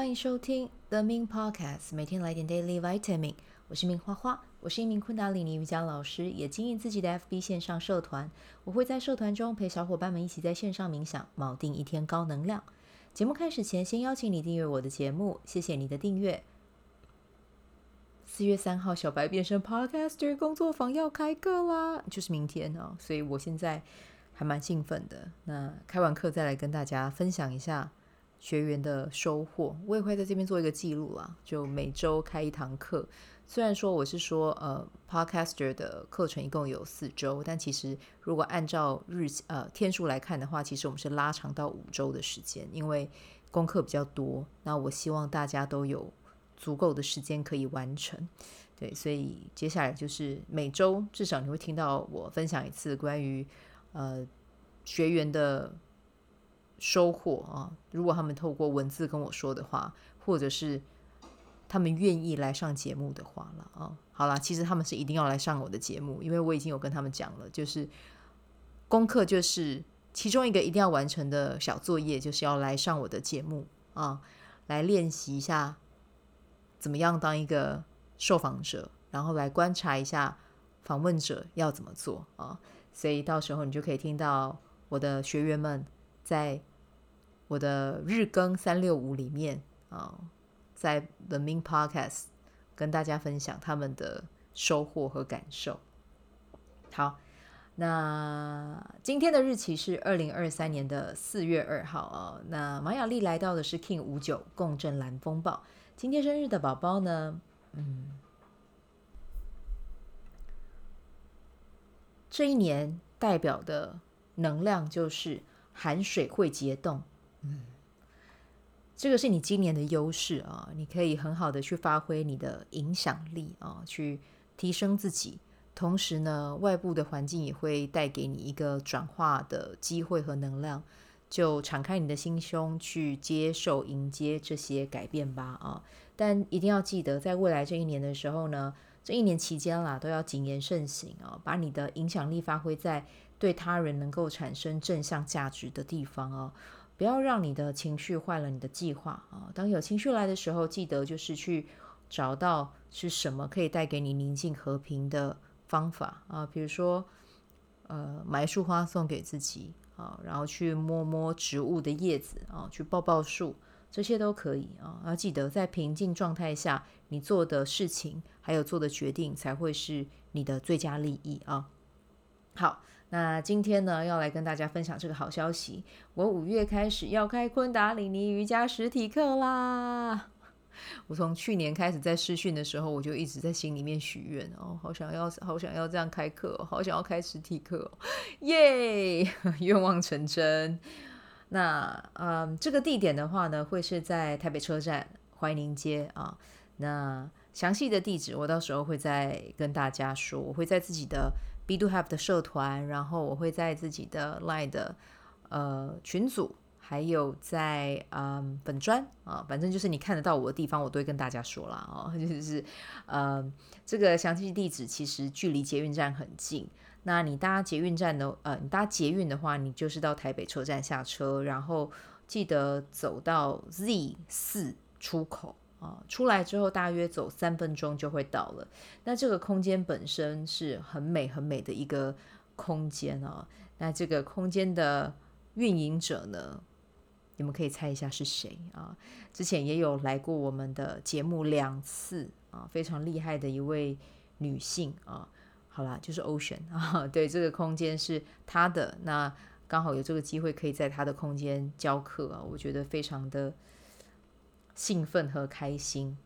[0.00, 3.34] 欢迎收听 The Min Podcast，每天来点 Daily Vitamin。
[3.68, 8.30] 我是明花花，我是一名昆达里尼瑜伽老师，也经营自己的 FB 线上社团。
[8.64, 12.64] 我会在社团中陪小伙伴们一起在线上冥想，锚定一天高能量。
[13.12, 16.42] 节目开始前，先邀请你订阅我的节目，谢谢你的订阅。
[18.24, 23.82] 四月三号，小白变身 Podcaster 工作坊要开课啦，就是明天哦，所以我现在
[24.32, 25.28] 还蛮兴奋的。
[25.44, 27.90] 那开完课再来跟大家分享一下。
[28.40, 31.36] 学员的收获，我也会在这边做一个记录啦。
[31.44, 33.06] 就每周开一堂课，
[33.46, 43.10] 虽然说我是说，呃，Podcaster 的课程一共有四周，但其实如果按照日呃天数来看的话，其实我们是拉长到五周的时间，因为
[43.50, 44.46] 功课比较多。
[44.62, 46.10] 那我希望大家都有
[46.56, 48.26] 足够的时间可以完成，
[48.74, 53.46] 对，所以接下来就是每周至少你会听到我分享一次关于
[53.92, 54.26] 呃
[54.86, 55.70] 学员的。
[56.80, 57.70] 收获啊！
[57.92, 60.80] 如果他们透过文字跟我说的话，或者是
[61.68, 67.86] 他们愿意来上节目的话了啊，好啦，其实他们是一定要来上我的节目，因为我已经有跟他们讲了，就是
[68.88, 74.22] 功课就是其中一个一定要完成的小作业，就是要来上我的节目啊，
[74.66, 75.76] 来练习一下
[76.78, 77.84] 怎么样当一个
[78.16, 80.38] 受访者，然后来观察一下
[80.82, 82.58] 访问者要怎么做啊，
[82.94, 84.58] 所以到时候你就可以听到
[84.88, 85.84] 我的学员们
[86.24, 86.62] 在。
[87.50, 90.14] 我的日更三六五里面啊，
[90.72, 92.26] 在 The Min Podcast
[92.76, 94.22] 跟大家分享他们的
[94.54, 95.80] 收获和感受。
[96.92, 97.18] 好，
[97.74, 102.40] 那今天的日期是二零二三年的四月二号啊。
[102.46, 105.64] 那马雅丽来到的是 King 五九共振蓝风暴。
[105.96, 107.40] 今天生日的宝宝呢，
[107.72, 108.16] 嗯，
[112.30, 113.98] 这一年代表的
[114.36, 115.42] 能量就是
[115.72, 117.02] 寒水会结冻。
[117.42, 117.60] 嗯，
[118.96, 124.20] 这个是你今年的优势啊，你可以很好的去发挥你的影响力啊，去
[124.56, 125.38] 提升自己。
[125.74, 130.82] 同时呢，外部的环境也会带给你一个转化的机会和能量，
[131.30, 135.82] 就敞开你的心胸去接受、迎接这些改变吧啊！
[136.16, 143.06] 但一定要记得，在未来这一年的时候呢，这一年期间啦，都要谨言慎行啊，把你的影响力发挥在
[143.38, 146.52] 对他人能够产生正向价值的地方啊。
[147.00, 149.48] 不要让你的情绪坏了你的计划啊！
[149.54, 151.66] 当有情绪来的时候，记得就是去
[152.10, 155.34] 找到是什么可以带给你宁静和平的
[155.66, 157.02] 方法啊，比如说，
[157.86, 163.56] 呃，买一束花送给自己啊，然后去摸摸植物的叶子啊，去抱抱树，
[163.90, 165.00] 这些都可以啊。
[165.06, 171.70] 要记得在平静状态下，你做的事情还有做的决定才会是你的最佳利益啊。
[172.54, 172.82] 好。
[173.12, 175.82] 那今天呢，要来跟大家分享这个好消息。
[176.14, 180.28] 我五月开始要开昆达里尼瑜伽实体课啦！
[181.08, 187.90] 我从去年开始在试训的时候，我就一直在心里面许愿哦，好想要，好想要这样开课哦，好想要开实体课，
[188.42, 189.28] 耶！
[189.58, 190.78] 愿望成真。
[191.48, 195.04] 那嗯，这个地点的话呢，会是在台北车站
[195.36, 196.38] 怀宁街啊。
[196.76, 201.32] 那详细的地址我到时候会再跟大家说，我会在自己的。
[201.70, 204.92] B Do Have 的社团，然后我会在自己的 Line 的
[205.50, 211.88] 呃群组，还有在嗯本专啊，反正就是你看得到我的地方，我都会跟大家说啦。
[211.88, 212.64] 哦， 就是
[213.06, 213.52] 呃
[213.86, 216.68] 这个详细地址其实距离捷运站很近，
[217.04, 221.88] 那你搭捷运站的呃你搭捷运的话，你就是到台北车站下车，然后
[222.26, 225.54] 记得走到 Z 四出口。
[225.80, 228.68] 啊，出来之后大约走三分钟就会到了。
[229.04, 232.14] 那这个空间本身是很美很美的一个
[232.54, 233.48] 空间啊。
[233.78, 235.14] 那这个空间的
[235.54, 236.62] 运营者呢，
[237.36, 238.94] 你们可以猜一下是谁啊？
[239.32, 243.96] 之前也有来过我们的节目两次啊，非常厉害的一位
[244.36, 245.26] 女性啊。
[245.70, 248.98] 好啦，就是 Ocean 啊， 对，这个空间是她的。
[249.04, 249.34] 那
[249.66, 253.54] 刚好有这个机会可以在她的空间教课啊，我觉得非常的。
[254.74, 256.16] 兴奋和开心。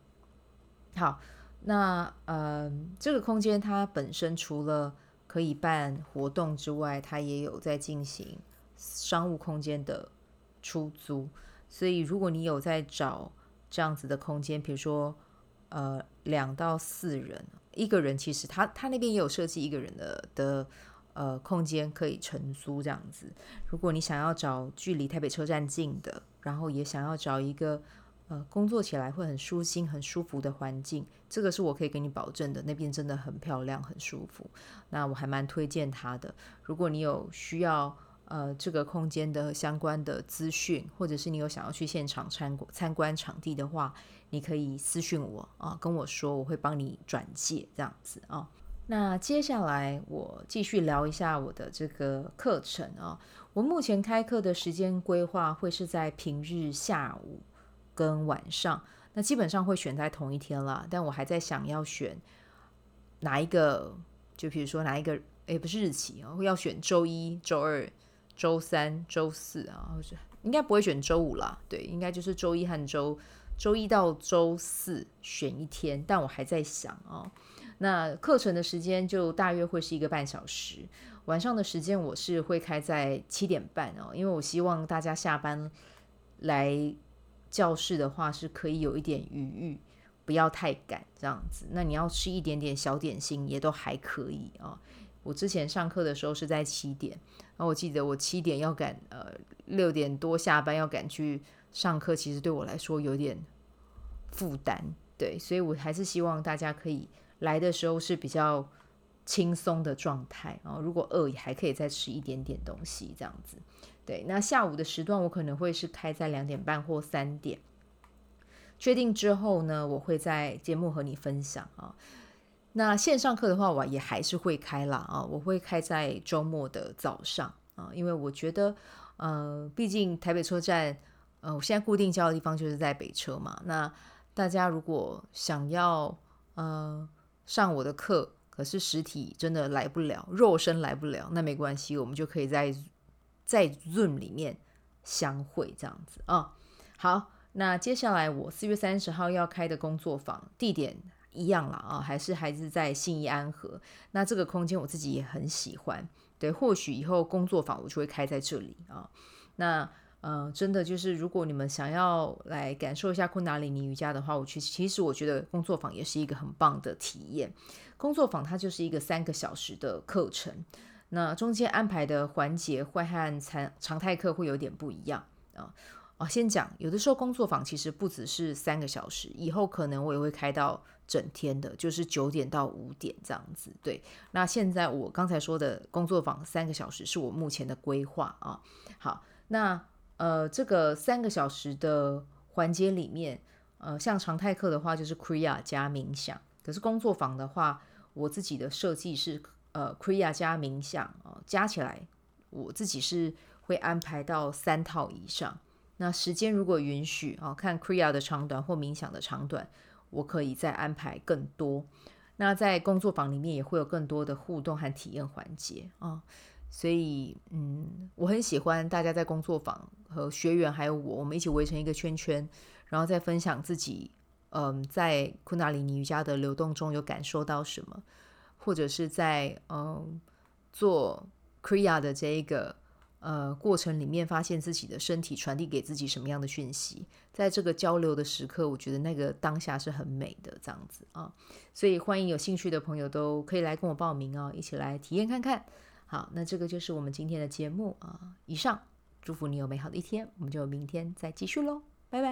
[0.95, 1.19] 好，
[1.61, 4.95] 那呃，这个空间它本身除了
[5.27, 8.39] 可以办活动之外，它也有在进行
[8.77, 10.09] 商务空间的
[10.61, 11.27] 出租。
[11.67, 13.29] 所以，如果你有在找
[13.69, 15.13] 这样子的空间，比如说
[15.67, 17.43] 呃两到四人，
[17.73, 20.65] 一个人其实他他那边也有设计一个人的的
[21.11, 23.29] 呃空间可以承租这样子。
[23.67, 27.81] 如果你想要找距离台北车站近的，然后也想要找一个。
[28.27, 32.61] 呃，工作起来会很舒心、很舒服的环境，这个是我可以给你保证的。
[32.63, 34.49] 那边真的很漂亮、很舒服。
[34.89, 36.33] 那我还蛮推荐它的。
[36.63, 37.95] 如果你有需要
[38.25, 43.93] 呃这个空间的相关的资讯，或者是你有想要去现场参观参观场地的话，
[44.31, 48.49] 你可以私信我啊，跟我说，我会帮你转介这样子啊。
[48.87, 53.19] 那接下来我继续聊一下我的这个课程啊。
[53.53, 57.39] 我目前开课的时间规划会是在平日下午
[57.95, 58.79] 跟晚上，
[59.13, 60.85] 那基本上会选在同一天啦。
[60.89, 62.15] 但我还在想要选
[63.21, 63.97] 哪一个，
[64.37, 67.89] 就比如说哪一个，诶，不是日期啊，要选周一、周二、
[68.35, 71.57] 周三、周四啊，或者应该不会选周五啦。
[71.67, 73.17] 对，应该就是周一和周
[73.57, 77.31] 周一到周四选一天，但我还在想啊。
[77.77, 80.79] 那课程的时间就大约会是一个半小时。
[81.25, 85.71] 晚上的时间我是会开在七点半哦，因为我希望大家下班
[86.39, 86.93] 来
[87.55, 89.79] 教室的话是可以有一点余裕，
[90.25, 91.65] 不要太赶这样子。
[91.71, 94.77] 那你要吃一点点小点心也都还可以啊。
[95.23, 97.17] 我之前上课的时候是在七点，
[97.55, 99.31] 然后我记得我七点要赶呃
[99.67, 101.41] 六点多下班要赶去
[101.71, 103.37] 上课，其实对我来说有点
[104.33, 104.83] 负担，
[105.17, 107.07] 对，所以我还是希望大家可以
[107.39, 108.67] 来的时候是比较。
[109.25, 113.57] 轻松的状态啊，如果饿也还可以再吃一点点东西，这样子。
[114.05, 117.59] 对，那下午的时段我可能会是开在两点半或三点。
[118.77, 121.95] 确定之后呢，我会在节目和你分享啊。
[122.73, 128.75] 那线上课的话，我也还是会开啦啊，我会开在周末的早上啊，因为我觉得，
[129.17, 130.95] 呃，毕竟台北车站，
[131.39, 133.59] 呃，我现在固定教的地方就是在北车嘛。
[133.63, 133.91] 那
[134.33, 136.15] 大家如果想要
[136.55, 137.07] 呃
[137.45, 142.73] 上我的课，可是实体真的来不了，肉身来不了，那没关系，我们就可以在
[143.45, 144.57] 在 Zoom 里面
[145.03, 146.55] 相会这样子啊、
[146.97, 150.95] 好，那接下来我四月三十号要开的工作坊地点
[151.31, 153.81] 一样了啊，还是还是在信义安和。
[154.11, 156.07] 那这个空间我自己也很喜欢，
[156.39, 159.09] 对，或许以后工作坊我就会开在这里啊。
[159.57, 159.89] 那。
[160.27, 167.53] 嗯、呃，真的就是，如果你们想要来感受一下昆达里尼瑜伽的话，我其实其实我觉得工作坊也是一个很棒的体验。
[167.95, 170.65] 工作坊它就是一个三个小时的课程，
[171.09, 175.23] 那中间安排的环节会和常常态课会有点不一样
[175.53, 175.71] 啊。
[176.17, 183.69] 哦，先讲，有的时候工作坊其实不只是三个小时，以后可能我也会开到整天的，就是九点到五点这样子。
[183.83, 184.01] 对，
[184.31, 188.59] 那现在我刚才说的工作坊三个小时是我目前的规划啊。
[188.97, 189.79] 好，那。
[190.17, 193.41] 呃，这个三个小时的环节里面，
[193.79, 197.81] 呃，像常态课的话就是 Kriya 加冥想，可是工作坊的话，
[198.13, 199.41] 我自己的设计是
[199.73, 202.07] 呃 Kriya 加冥想啊，加起来
[202.49, 205.59] 我自己是会安排到三套以上。
[205.97, 209.69] 那时间如果允许啊，看 Kriya 的长短或冥想的长短，
[210.09, 211.85] 我可以再安排更多。
[212.37, 216.21] 那在工作坊里面也会有更多的互动和体验环节啊。
[216.77, 222.45] 所以，嗯，我很喜欢大家在工作坊和学员还有我，我们一起围成一个圈圈，
[222.87, 224.11] 然后再分享自己，
[224.49, 228.03] 嗯，在昆达里尼瑜伽的流动中有感受到什么，
[228.57, 230.19] 或者是在嗯
[230.73, 231.25] 做
[231.63, 232.75] Kriya 的这一个
[233.19, 241.33] 呃过程里面，发现自己的身体传递给自己什么样的讯息，在这个交流的时刻，我觉得那个当下是很美的，这样子啊。
[241.73, 245.65] 所以，欢迎有兴趣的朋友都可以来跟我报名哦，一起来体验看看。
[246.05, 248.19] 好，那这个就是我们今天的节目啊。
[248.45, 248.79] 以上，
[249.21, 252.29] 祝福你有美好的一天，我们就明天再继续喽，拜拜。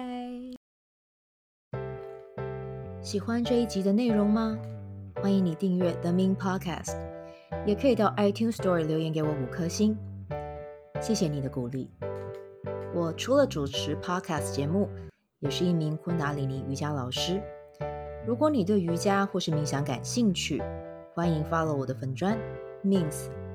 [3.02, 4.56] 喜欢这一集的内容吗？
[5.16, 6.96] 欢迎你订阅 The Min Podcast，
[7.66, 9.96] 也可以到 iTunes Store 留言给我五颗星，
[11.02, 11.90] 谢谢你的鼓励。
[12.94, 14.88] 我除了主持 Podcast 节目，
[15.40, 17.42] 也是一名昆达里尼瑜伽老师。
[18.26, 20.62] 如果你对瑜伽或是冥想感兴趣，
[21.12, 22.38] 欢迎 follow 我的粉砖
[22.84, 23.28] Mins。